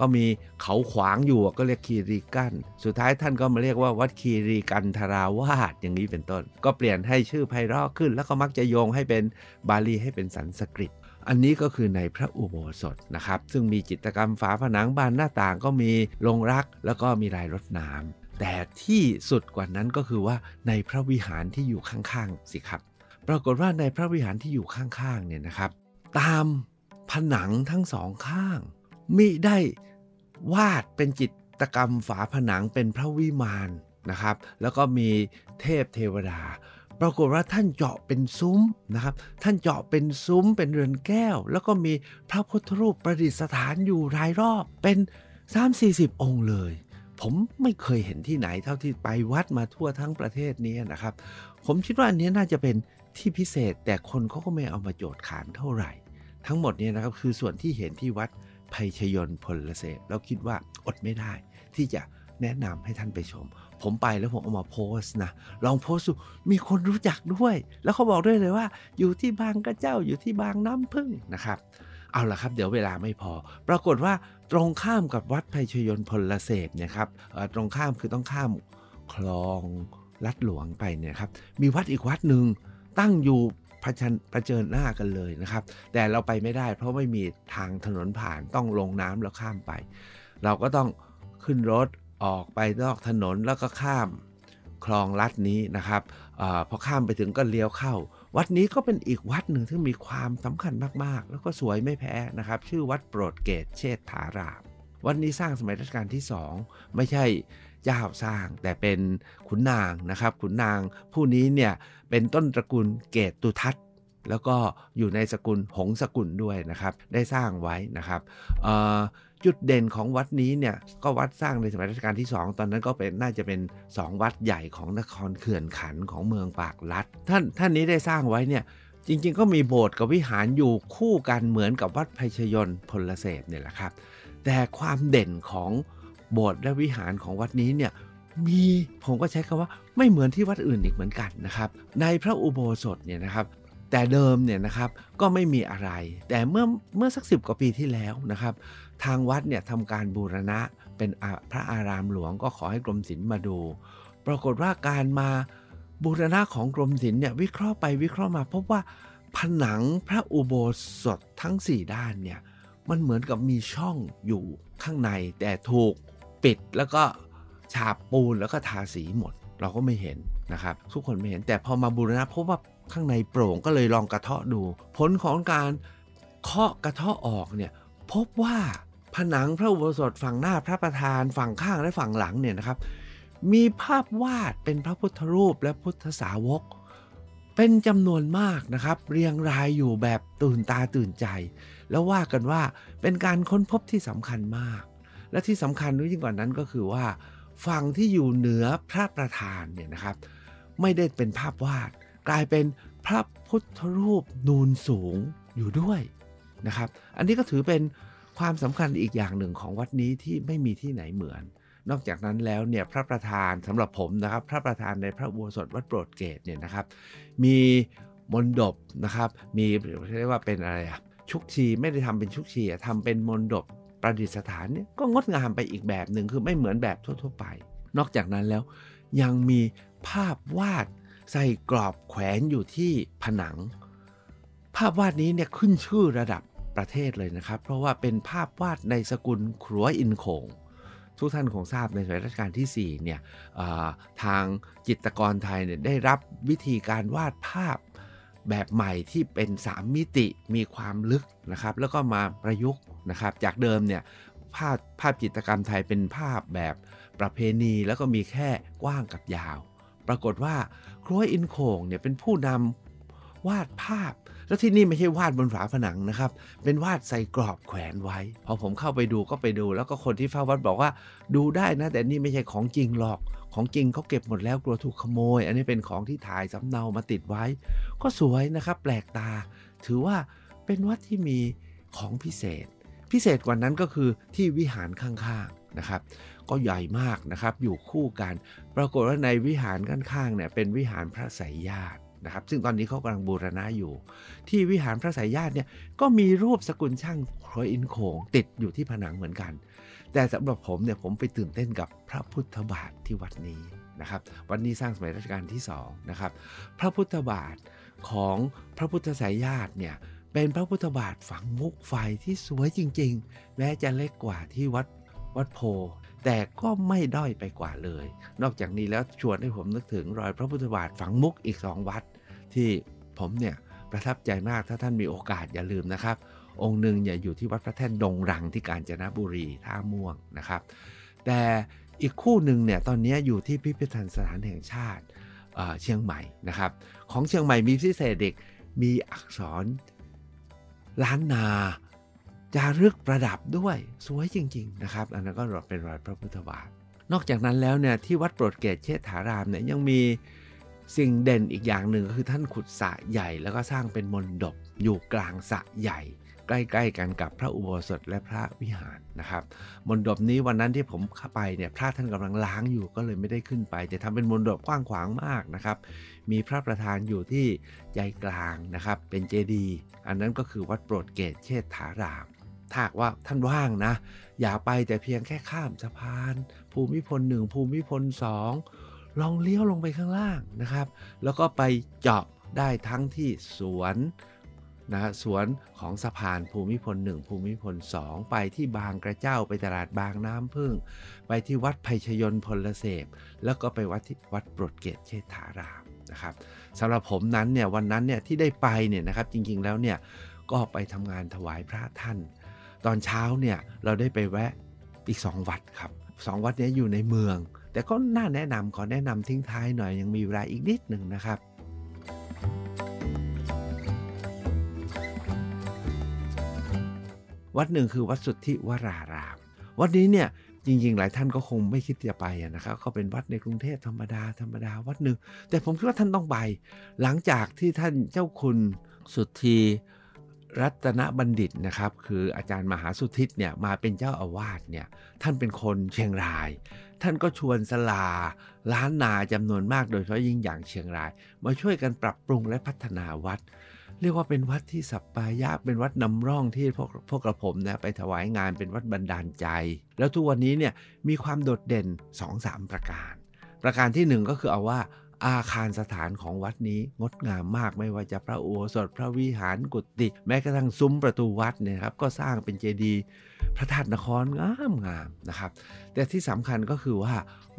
[0.00, 0.24] ก็มี
[0.62, 2.52] เขาขวางอยู่ก็เรียกคีรีกัน
[2.84, 9.22] สุดท้ายท่านก็มาเรียกว่าวัดคีรีกันทราวาสอย่างนี้เป็นต้น ก็เปลี่ยนให้ชื่อไพเราะขึ้น แล้วก็มักจะโยงให้เป็น
[9.68, 10.92] บาลีให้เป็นสันสกฤต
[11.28, 15.92] อันนี้ก็คือในพระอุโบสถนะครับ ซึ่งมีจิตรกรรมฝาผนังบานหน้าต่างก็มี
[16.26, 18.54] ลงรัก แล้วก็มีลายรดน้ำแต่
[18.84, 20.36] ที่สุดกว่านั้นก็คือว่า
[20.68, 22.80] ในพระวิหารที่อยู่ข้างๆสิครับ
[23.28, 25.70] ปรากฏว่าในพระวิหารที่อยู่ข้างๆเนี่ยนะครับ
[26.18, 26.46] ตาม
[27.10, 28.58] ผนังทั้งสองข้าง
[29.16, 29.56] มิได้
[30.52, 31.26] วาดเป็นจิ
[31.60, 33.70] ตกรรมฝาผนังเป็นพระวิมาน
[34.10, 35.08] นะครับ แล้วก็มี
[35.60, 36.40] เทพเทวดา
[37.00, 38.60] ปรากฏว่าท่านเจาะเป็นซุ้ม
[38.94, 41.92] นะครับ ท่านเจาะเป็นซุ้มเป็นเรือนแก้ว แล้วก็มี
[42.30, 44.98] พระพุทธรูปประดิษฐานอยู่รายรอบเป็น
[45.60, 46.72] 3-40 องค์เลย
[47.20, 51.14] ผมไม่เคยเห็นที่ไหนเท่าที่ไปวัดมาทั่วทั้งประเทศนี้นะครับ
[51.66, 52.76] ผมคิดว่าอันนี้น่าจะเป็น
[53.16, 55.90] ที่พิเศษแต่คนเขาก็ไม่เอามาโจทย์ขานเท่าไหร่
[56.46, 58.28] ทั้งหมดเนี่ยนะครับคือส่วนที่เห็นที่วัด
[58.74, 61.32] ภัยชยนพลเสพแล้วคิดว่าอดไม่ได้
[61.76, 62.02] ที่จะ
[62.42, 63.46] แนะนำให้ท่านไปชม
[63.82, 65.30] ผมไปแล้วผมเอามาโพสต์นะ
[65.64, 66.12] ลองโพสต์ดู
[66.50, 68.66] มีคนรู้จักด้วย แล้วเขาบอกด้วยเลยว่า
[68.98, 71.58] อยู่ที่บางกระเจ้าอยู่ที่บางน้ำพึ่งนะครับ
[72.12, 73.32] เอาละครับเดี๋ยวเวลาไม่พอ
[73.68, 74.12] ปรากฏว่า
[74.52, 77.08] ตรงข้ามกับวัดภัยชยนพลเสพเนี่ยครับ
[77.54, 78.50] ตรงข้ามคือต้องข้าม
[79.14, 79.62] คลอง
[80.26, 81.30] ลัดหลวงไปเนี่ยครับ
[81.62, 82.44] มีวัดอีกวัดหนึ่ง
[83.00, 83.40] ตั้งอยู่
[83.86, 89.72] เผชิญเผชิญหน้ากันเลยนะครับ แต่เราไปไม่ได้เพราะไม่มีทางถนนผ่านต้องลงน้ำแล้วข้ามไป
[90.44, 90.88] เราก็ต้อง
[91.44, 91.88] ขึ้นรถ
[92.24, 94.08] ออกไปนอกถนนแล้วก็ข้าม
[94.84, 96.02] คลองลัดนี้นะครับ
[96.40, 97.94] อพอข้ามไปถึงก็เลี้ยวเข้า
[98.36, 104.62] วัดนี้ก็เป็นอีกวัดหนึ่งที่มีความสำคัญมากๆ แล้วก็สวยไม่แพ้นะครับ ชื่อวัดโปรดเกตเชษฐาราม
[105.06, 106.52] วัดนี้สร้างสมัยรัชกาลที่สอง
[106.96, 107.24] ไม่ใช่
[107.86, 108.98] เจ้าสร้าง แต่เป็น
[109.48, 110.78] ขุนนางนะครับ ขุนนาง
[111.12, 111.72] ผู้นี้เนี่ย
[112.10, 113.74] เป็นต้นตระกูลเกตตุทัศ
[114.30, 114.56] แล้วก็
[114.98, 118.20] อยู่ในสกุลหงสกุลด้วยนะครับ ได้สร้างไว้นะครับ
[119.44, 128.62] จุดเด่นของวัดนี้เนี่ยก็วัดสร้างในสมัยรัชกาลที่ 2 ตอนนั้นก็เป็นน่าจะเป็น 2 วัดใหญ่ของนครเขื่อนขันของเมืองปากลัด ท่านท่านนี้ได้สร้างไว้เนี่ย
[129.08, 133.92] จริงๆ ก็มีโบสถ์กับวิหารอยู่คู่กันเหมือนกับวัดภัยชยนพลเศษเนี่ยแหละครับ
[134.44, 135.70] แต่ความเด่นของ
[136.32, 137.92] โบสถ์และวิหารของวัดนี้เนี่ย
[138.46, 138.62] มี
[139.04, 141.68] ผมก็ใช้คำว่าไม่เหมือนที่วัดอื่นอีกเหมือนกันนะครับ
[142.00, 143.46] ในพระอุโบสถเนี่ยนะครับ
[143.90, 145.90] แต่เดิมเนี่ยนะครับก็ไม่มีอะไร
[146.28, 146.64] แต่เมื่อ
[146.96, 148.54] เมื่อสักสิบกว่าปีที่แล้วนะครับ
[149.04, 150.60] ทางวัดเนี่ยทำการบูรณะ
[150.96, 151.10] เป็น
[151.50, 153.58] พระอารามหลวงก็ขอให้กรมศิลป์มาดู
[154.26, 155.28] ปรากฏว่าการมา
[156.04, 158.80] บูรณะของกรมศิลป์เนี่ยวิเคราะห์ไปวิเคราะห์มา พบว่า
[159.36, 160.54] ผนังพระอุโบ
[161.02, 162.40] สถทั้ง 4 ด้านเนี่ย
[162.88, 164.44] มันเหมือนกับมีช่องอยู่
[164.82, 165.10] ข้างใน
[165.40, 165.94] แต่ถูก
[166.46, 167.02] ปิดแล้วก็
[167.74, 170.18] ฉาบปูนแล้วก็ทาสีหมด เราก็ไม่เห็น
[170.52, 172.58] นะครับ ทุกคนไม่เห็นแต่พอมาบูรณะพบว่า
[172.92, 174.62] ข้างในโปร่งก็เลยลองกระเทาะดู
[174.96, 175.70] ผลของการ
[176.44, 177.72] เคาะกระเทาะออกเนี่ย
[178.12, 178.56] พบว่า
[179.14, 182.78] ผนังพระอุโบสถฝั่งหน้าพระประธานฝั่งข้างและฝั่งหลังเนี่ยนะครับ
[183.52, 186.62] มีภาพวาดเป็นพระพุทธรูปและพุทธสาวก
[187.56, 191.26] เป็นจำนวนมากนะครับ เรียงรายอยู่แบบตื่นตาตื่นใจ
[191.90, 192.62] แล้วว่ากันว่า
[193.02, 194.82] เป็นการค้นพบที่สำคัญมาก
[195.36, 197.04] และที่สำคัญยิ่งกว่านั้นก็คือว่า
[197.66, 200.16] ฝั่งที่อยู่เหนือพระประธานเนี่ยนะครับ
[200.80, 201.90] ไม่ได้เป็นภาพวาด
[202.28, 202.64] กลายเป็น
[203.06, 205.16] พระพุทธรูปนูนสูง
[205.56, 206.00] อยู่ด้วย
[206.66, 207.82] นะครับ อันนี้ก็ถือเป็น
[208.38, 211.42] ความสำคัญอีกอย่างหนึ่งของวัดนี้ที่ไม่มีที่ไหนเหมือน
[211.90, 216.84] นอกจากนั้นแล้วเนี่ยพระประธานสำหรับผมนะครับ พระประธานในพระอุโบสถวัดโปรดเกตเนี่ยนะครับ
[217.44, 217.56] มี
[218.32, 219.66] มนดบนะครับ มี
[220.18, 223.64] เรียกว่าเป็นอะไรอะชุกชีไม่ได้ทำเป็นชุกชีทำเป็นมนดบ
[224.06, 227.46] ประดิษฐานเนี่ยก็งดงามไปอีกแบบหนึ่งคือไม่เหมือนแบบทั่ว ๆ ไป
[227.98, 228.62] นอกจากนั้นแล้ว
[229.22, 229.60] ยังมี
[230.08, 230.86] ภาพวาด
[231.32, 232.92] ใส่กรอบแขวนอยู่ที่
[233.22, 233.56] ผนัง
[234.76, 236.42] ภาพวาดนี้เนี่ยขึ้นชื่อระดับ
[236.76, 240.46] ประเทศเลยนะครับ เพราะว่าเป็นภาพวาดในสกุลครัวอินโขง
[241.18, 243.20] ทุกท่านคงทราบในสมัยรัชกาลที่ 4 เนี่ย
[244.22, 244.44] ทาง
[244.86, 247.78] จิตรกรไทยเนี่ยได้รับวิธีการวาดภาพ
[248.48, 254.02] แบบใหม่ที่เป็น 3 มิติมีความลึกนะครับ แล้วก็มาประยุกต์ นะครับ จากเดิมเนี่ย
[254.56, 256.74] ภาพภาพจิตรกรรมไทยเป็นภาพแบบ
[257.20, 258.48] ประเพณีแล้วก็มีแค่
[258.82, 259.58] กว้างกับยาว
[260.08, 260.54] ปรากฏว่า
[261.04, 264.12] ครัวอินโขงเนี่ยเป็นผู้นำวาดภาพ
[264.48, 266.30] แล้วที่นี่ไม่ใช่วาดบนฝาผนังนะครับ
[266.64, 270.90] เป็นวาดใส่กรอบแขวนไว้ พอผมเข้าไปดูก็ไปดู แล้วก็คนที่เฝ้าวัดบอกว่า
[271.34, 273.18] ดูได้นะ แต่นี่ไม่ใช่ของจริงหรอก
[273.54, 277.44] ของจริงเขาเก็บหมดแล้วกลัวถูกขโมย อันนี้เป็นของที่ถ่ายสำเนามาติดไว้
[278.02, 279.30] ก็สวยนะครับ แปลกตา
[279.84, 280.16] ถือว่า
[280.66, 281.38] เป็นวัดที่มี
[281.96, 282.66] ของพิเศษ
[283.10, 286.00] พิเศษกว่านั้นก็คือที่วิหารข้างๆนะครับ
[286.50, 288.34] ก็ใหญ่มากนะครับอยู่คู่กัน
[288.76, 293.92] ปรากฏว่าในวิหารข้างๆเนี่ยเป็นวิหารพระไสยญาตินะครับ ซึ่งตอนนี้เขากำลังบูรณะอยู่
[294.48, 295.66] ที่วิหารพระสายญาติเนี่ย
[296.00, 299.52] ก็มีรูปสกุลช่างครออินโขงติดอยู่ที่ผนังเหมือนกัน
[300.12, 303.60] แต่สำหรับผมเนี่ยผมไปตื่นเต้นกับพระพุทธบาทที่วัดนี้
[304.00, 306.32] นะครับวัดนี้สร้างสมัยรัชกาลที่2นะครับ
[306.78, 307.56] พระพุทธบาท
[308.10, 308.36] ของ
[308.78, 309.94] พระพุทธสายญาติเนี่ย
[310.38, 311.92] เป็นพระพุทธบาทฝังมุกไฟ
[312.24, 314.86] ที่สวยจริงๆ แม้จะเล็กกว่าที่วัด
[315.36, 315.60] วัดโพ
[316.24, 318.06] แต่ก็ไม่ด้อยไปกว่าเลย
[318.42, 322.02] นอกจากนี้แล้วชวนให้ผมนึกถึงรอยพระพุทธบาทฝังมุกอีกสองวัด
[322.54, 322.68] ที่
[323.18, 323.56] ผมเนี่ย
[323.90, 326.16] ประทับใจมากถ้าท่านมีโอกาสอย่าลืมนะครับ
[326.62, 330.60] องค์หนึ่งเนี่ยอยู่ที่วัดพระแท่นดงรังที่กาญจนบุรีท่าม่วงนะครับ
[331.26, 331.40] แต่
[332.02, 335.04] อีกคู่หนึ่งเนี่ยตอนนี้อยู่ที่พิพิธภัณฑ์สถานแห่งชาติ
[335.82, 336.70] เชียงใหม่นะครับ
[337.12, 338.34] ของเชียงใหม่มีพิเศษเด็ก
[338.82, 339.66] มีอักษร
[341.04, 341.46] ล้านนา
[342.54, 346.68] จารึกประดับด้วยสวยจริง ๆ นะครับ อันนั้นก็เป็นรอยพระพุทธบาท
[347.12, 350.00] นอกจากนั้นแล้วเนี่ยที่วัดโปรดเกตเชษฐารามเนี่ยยังมี
[350.96, 356.00] สิ่งเด่นอีกอย่างหนึ่งก็คือท่านขุดสระใหญ่แล้วก็สร้างเป็นมณฑปอยู่กลางสระใหญ่
[356.48, 359.42] ใกล้ๆกันกับพระอุโบสถและพระวิหารนะครับ
[359.88, 365.76] มณฑปนี้วันนั้นที่ผมเข้าไปเนี่ยพระท่านกำลังล้างอยู่ก็เลยไม่ได้ขึ้นไป แต่ทำเป็นมณฑปกว้างขวางมากนะครับ
[366.30, 367.46] มีพระประธานอยู่ที่
[367.94, 372.26] ใจกลางนะครับ เป็นเจดีย์อันนั้นก็คือวัดโปรดเกตเชษฐาราม
[372.72, 373.94] ถ้าว่าท่านว่างนะ
[374.40, 376.34] อย่าไปแต่เพียงแค่ข้ามสะพาน
[376.72, 378.52] ภูมิพลหนึ่งภูมิพลสอง
[379.20, 380.86] ลองเลี้ยวลงไปข้างล่างนะครับ
[381.24, 381.62] แล้วก็ไป
[382.02, 382.24] เจาะ
[382.58, 383.96] ได้ทั้งที่สวน
[384.92, 385.46] นะสวน
[385.78, 390.72] ของสะพานภูมิพล 1 ภูมิพล 2 ไปที่บางกระเจ้าไปตลาดบางน้ำพึ่ง
[391.28, 393.06] ไปที่วัดไพชยนพลเสพ
[393.44, 396.34] แล้วก็ไปวัดที่วัดโปรดเกตเชษฐาราม นะครับ
[396.78, 399.96] สำหรับผมนั้นเนี่ยวันนั้นเนี่ยที่ได้ไปเนี่ยนะครับจริงๆแล้วเนี่ย
[400.50, 402.18] ก็ไปทำงานถวายพระท่าน
[402.84, 404.52] ตอนเช้าเนี่ยเราได้ไปแวะ
[405.08, 405.90] อีก 2 วัดครับ
[406.26, 407.36] สองวัดนี้อยู่ในเมือง
[407.72, 411.38] แต่ก็น่าแนะนำขอแนะนำทิ้งท้ายหน่อยยังมีเวลาอีกนิดหนึ่งนะครับ
[417.56, 419.36] วัดหนึ่งคือวัดสุทธิวราราม
[419.80, 420.28] วัดนี้เนี่ย
[420.66, 425.16] จริง ๆ หลายท่านก็คงไม่คิดจะไปนะครับก็เป็นวัดในกรุงเทพธรรมดาธรรมดาวัดหนึ่ง
[425.50, 426.36] แต่ผมคิดว่าท่านต้องไป
[427.02, 428.58] หลังจากที่ท่านเจ้าคุณ
[429.14, 429.58] สุทธี
[430.60, 434.86] รัตนบัณฑิตนะครับ คืออาจารย์มหาสุทิศเนี่ยมาเป็นเจ้าอาวาสเนี่ย
[435.22, 436.50] ท่านเป็นคนเชียงราย
[437.02, 438.06] ท่านก็ชวนสลา
[438.72, 441.10] ล้านนาจำนวนมากโดยเฉพาะยิ่งอย่างเชียงราย
[441.44, 443.40] มาช่วยกันปรับปรุงและพัฒนาวัด
[444.00, 449.46] เรียกว่าเป็นวัดที่สัปปายะเป็นวัดนำร่องที่พวกพวกกระผมนะไปถวายงานเป็นวัดบันดาลใจ
[449.98, 450.72] แล้วทุกวันนี้เนี่ย
[451.08, 451.86] มีความโดดเด่น
[452.28, 453.14] 2-3 ประการ
[453.62, 454.80] ประการที่ 1 ก็คือเอาว่า
[455.26, 463.02] อาคารสถานของวัดนี้งดงามมากไม่ว่าจะพระอุโบสถพระวิหารกุฏิแม้กระทั่งซุ้มประตูวัดเนี่ยครับก็สร้างเป็นเจดีย์
[463.56, 465.50] พระธาตุนครงามงามนะครับ
[465.92, 467.14] แต่ที่สำคัญก็คือว่า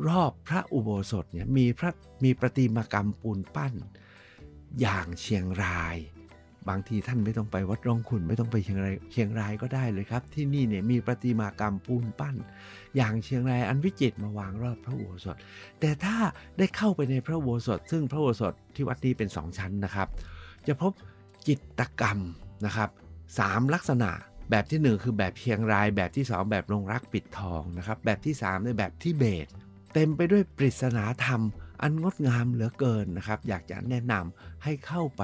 [0.07, 1.91] รอบพระอุโบสถเนี่ยมีพระ
[2.23, 3.73] มีประติมากรรมปูนปั้น
[4.81, 5.97] อย่างเชียงราย
[6.69, 12.35] บางทีท่านไม่ต้องไปวัดร่องขุนไม่ต้องไปเชียงรายเชียงรายก็ได้เลยครับ ที่นี่เนี่ยมีประติมากรรมปูนปั้น
[12.95, 15.37] อย่างเชียงรายอันวิจิตรมาวางรอบพระอุโบสถ
[15.79, 16.15] แต่ถ้า
[16.57, 20.07] ได้เข้าไปในพระอุโบสถ ซึ่งพระอุโบสถที่วัดนี้เป็น2ชั้นนะครับ
[20.67, 20.91] จะพบ
[21.47, 22.19] จิตกรรม
[22.65, 22.89] นะครับ
[23.39, 24.11] สามลักษณะ
[24.51, 29.47] แบบที่ 1 คือแบบเชียงรายแบบที่ 2 แบบลงรักปิดทองนะครับแบบที่ 3 ในแบบทิเบต
[29.93, 31.41] เต็มไปด้วยปริศนาธรรม
[31.81, 35.23] อันงดงามเหลือเกินนะครับ อยากจะแนะนำให้เข้าไป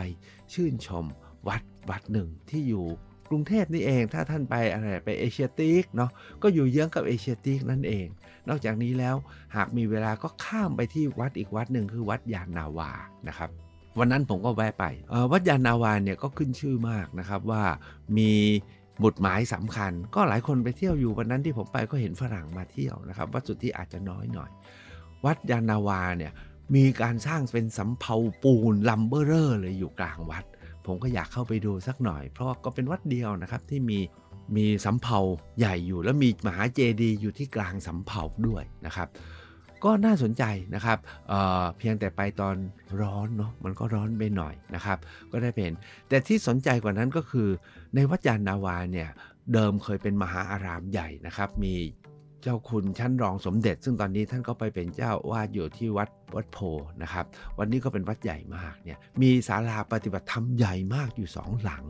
[0.54, 1.06] ชื่นชม
[1.48, 2.86] วัดวัดหนึ่งที่อยู่
[3.30, 6.12] กรุงเทพนี่เองถ้าท่านไปอะไรไปเอเชียติกเนาะ
[6.44, 8.08] ก็อยู่เยื้องกับเอเชียติกนั่นเอง
[8.50, 9.16] นอกจากนี้แล้ว
[9.56, 12.92] หากมีเวลาก็ข้ามไปที่วัดอีกวัดหนึ่งคือวัดยานนาวา
[13.28, 13.50] นะครับ
[14.00, 14.86] วันนั้นผมก็แวะไป
[15.32, 17.64] วัดยานนาวาเนี่ยก็ขึ้นชื่อมากนะครับว่า
[18.18, 18.32] มี
[19.00, 24.52] หมุดหมายสำคัญ ก็หลายคนไปเที่ยวอยู่วันนั้นที่ผมไปก็เห็นฝรั่งมาเที่ยวนะครับวัดสุทธิอาจจะน้อยหน่อย
[25.26, 26.32] วัดยานนาวาเนี่ย
[26.76, 30.46] มีการสร้างเป็นสำเภาปูนลัมเบอร์เรอร์เลยอยู่กลางวัด
[30.86, 34.00] ผมก็อยากเข้าไปดูสักหน่อย เพราะก็เป็นวัดเดียวนะครับที่มี
[34.56, 35.20] มีสำเภา
[35.60, 39.08] ใหญ่อยู่ แล้วมีมหาเจดีย์อยู่ที่กลางสำเภาด้วยนะครับ
[39.84, 40.44] ก็น่าสนใจ
[40.76, 42.56] นะครับเเพียงแต่ไปตอน
[43.02, 44.98] ร้อนเนาะมันก็ร้อนไปหน่อยนะครับ
[45.32, 45.72] ก็ได้เป็น
[46.10, 47.50] แต่ที่สนใจกว่านั้นก็คือ
[47.96, 49.10] ในวัดยานนาวาเนี่ย
[49.54, 51.76] เดิมเคยเป็นมหาอารามใหญ่นะครับ มี
[52.44, 56.58] เจ้าคุณชั้นรองสมเด็จ ซึ่งตอนนี้ท่านก็ไปเป็นเจ้าวาดอยู่ที่วัดวัดโพ
[57.02, 57.26] นะครับ
[57.60, 61.84] วันนี้ก็เป็นวัดใหญ่มากเนี่ยมีศาลาปฏิบัติธรรมใหญ่มากอยู่สองหลัง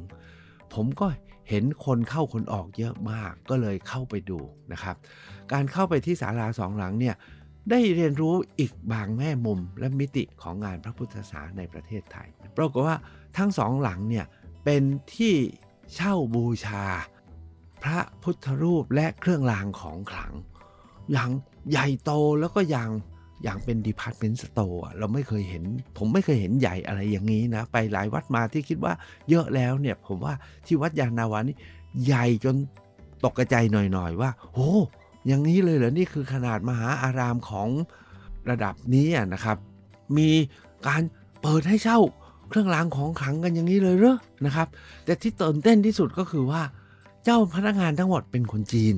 [0.73, 1.07] ผมก็
[1.49, 4.39] เห็นคนเข้าคนออกเยอะมากก็เลยเข้าไปดู
[4.71, 4.95] นะครับ
[5.53, 7.15] การเข้าไปที่ศาลาสองหลังเนี่ย
[7.69, 12.97] ได้เรียนรู้อีกบางแง่มุมและมิติของงานพระพุทธศาสนาในประเทศไทยปรากฏว่า
[13.37, 14.25] ทั้งสองหลังเนี่ย
[14.63, 14.83] เป็น
[15.15, 15.33] ที่
[15.95, 16.85] เช่าบูชา
[17.83, 20.33] พระพุทธรูปและเครื่องรางของขลัง
[21.11, 21.29] อย่าง
[21.71, 22.89] ใหญ่โตแล้วก็อย่าง
[23.43, 25.63] อย่างเป็น department store เราไม่เคยเห็น
[25.97, 28.93] ผมไม่เคยเห็นใหญ่อะไรอย่างนี้นะ ไปหลายวัดมาที่คิดว่า
[29.29, 30.33] เยอะแล้วเนี่ย ผมว่า
[30.65, 31.55] ที่วัดยานาวานี่
[32.05, 32.55] ใหญ่จน
[33.23, 34.69] ตกกระใจหน่อยๆว่าโอ้
[35.27, 37.69] อย่างนี้เลยเหรอ นี่คือขนาดมหาอารามของ
[38.49, 39.57] ระดับนี้นะครับ
[40.17, 40.29] มี
[40.87, 41.01] การ
[41.41, 41.99] เปิดให้เช่า
[42.49, 44.67] เครื่องรางของขลังกันอย่างนี้เลยเหรอนะครับ
[45.05, 46.61] แต่ที่ตื่นเต้นที่สุดก็คือว่า
[47.23, 48.95] เจ้าพนักงานทั้งหมดเป็นคนจีน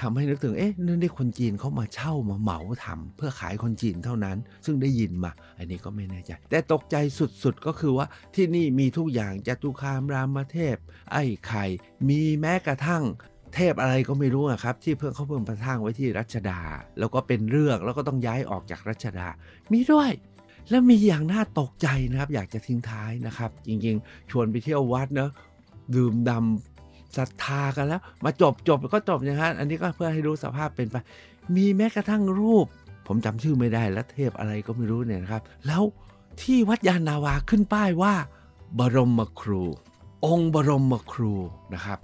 [0.00, 6.96] ทำให้นึกถึงเอ๊ะนี่ได้คนจีนเขามาเช่ามาเหมาทำเพื่อขายคนจีนเท่านั้น ซึ่งได้ยินมา อันนี้ก็ไม่แน่ใจ แต่ตกใจ
[7.42, 10.76] สุดๆก็คือว่าที่นี่มีทุกอย่างจตุคามรามเทพ
[11.12, 11.64] ไอ้ไข่
[12.08, 13.02] มีแม้กระทั่ง
[13.54, 16.60] เทพอะไรก็ไม่รู้ครับ ที่เพิ่งเขาเพิ่งประทางไว้ที่รัชดา
[16.98, 19.28] แล้วก็เป็นเรื่องแล้วก็ต้องย้ายออกจากรัชดา
[19.72, 20.10] มีด้วย
[20.70, 25.30] แล้วมีอย่างน่าตกใจนะครับ อยากจะทิ้งท้ายนะครับ จริงๆ ชวนไปเที่ยววัดเนะ
[25.94, 26.67] ดื่มดำ
[27.16, 30.96] ศรัทธากันแล้ว มาจบจบก็จบอย่างนั้นอันนี้ก็เพื่อให้รู้สภาพเป็นไป
[31.56, 32.66] มีแม้กระทั่งรูป
[33.06, 35.82] ผมจำชื่อไม่ได้แล้วเทพอะไรก็ไม่รู้เนี่ยนะครับ แล้ว
[36.42, 38.14] ที่วัดยานนาวาขึ้นป้ายว่า
[38.78, 39.62] บรมครู
[40.26, 41.34] องค์บรมครู
[41.74, 41.98] นะครับ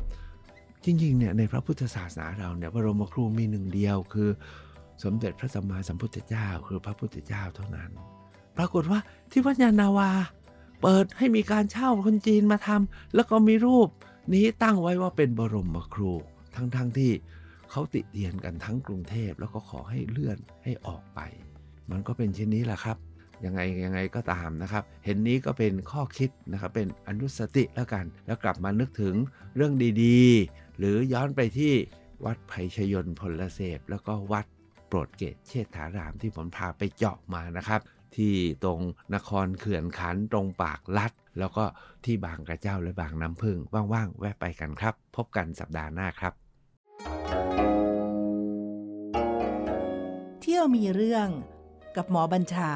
[0.85, 4.29] จริงๆเนี่ยในพระพุทธศาสนาเราเนี่ยบรมครูมีหนึ่งเดียวคือ
[5.03, 7.91] สมเด็จพระสัมมาสัมพุทธเจ้า คือพระพุทธเจ้าเท่านั้น
[8.57, 10.11] ปรากฏว่าที่วัดยานาวา
[10.83, 13.89] เปิดให้มีการเช่าคนจีนมาทำแล้วก็มีรูป
[14.33, 16.13] นี้ตั้งไว้ว่าเป็นบรมครู
[16.57, 17.13] ทั้งๆทที่
[17.71, 21.21] เขาติเตียนกันทั้งกรุงเทพแล้วก็ขอให้เลื่อนให้ออกไป
[21.91, 22.97] มันก็เป็นเช่นนี้แหละครับ
[23.45, 29.15] ยังไงยังไงก็ตามนะครับ เห็นนี้ก็เป็นข้อคิดนะครับ เป็นอนุสติแล้วกัน แล้วกลับมานึกถึง
[29.57, 31.73] เรื่องดีๆ หรือย้อนไปที่
[32.25, 34.47] วัดไผ่ชยนพลเสพแล้วก็วัด
[34.89, 37.81] โปรดเกตเชษฐารามที่ผมพาไปเจาะมานะครับ
[38.17, 38.81] ที่ตรง
[39.15, 41.65] นครเขื่อนขันตรงปากลัด แล้วก็
[42.05, 43.59] ที่บางกระเจ้าและบางน้ำพึ่ง
[43.93, 46.33] ว่างๆ แวะไปกันครับ พบกันสัปดาห์หน้าครับ
[50.41, 51.29] เที่ยวมีเรื่อง
[51.97, 52.73] กับหมอบัญชา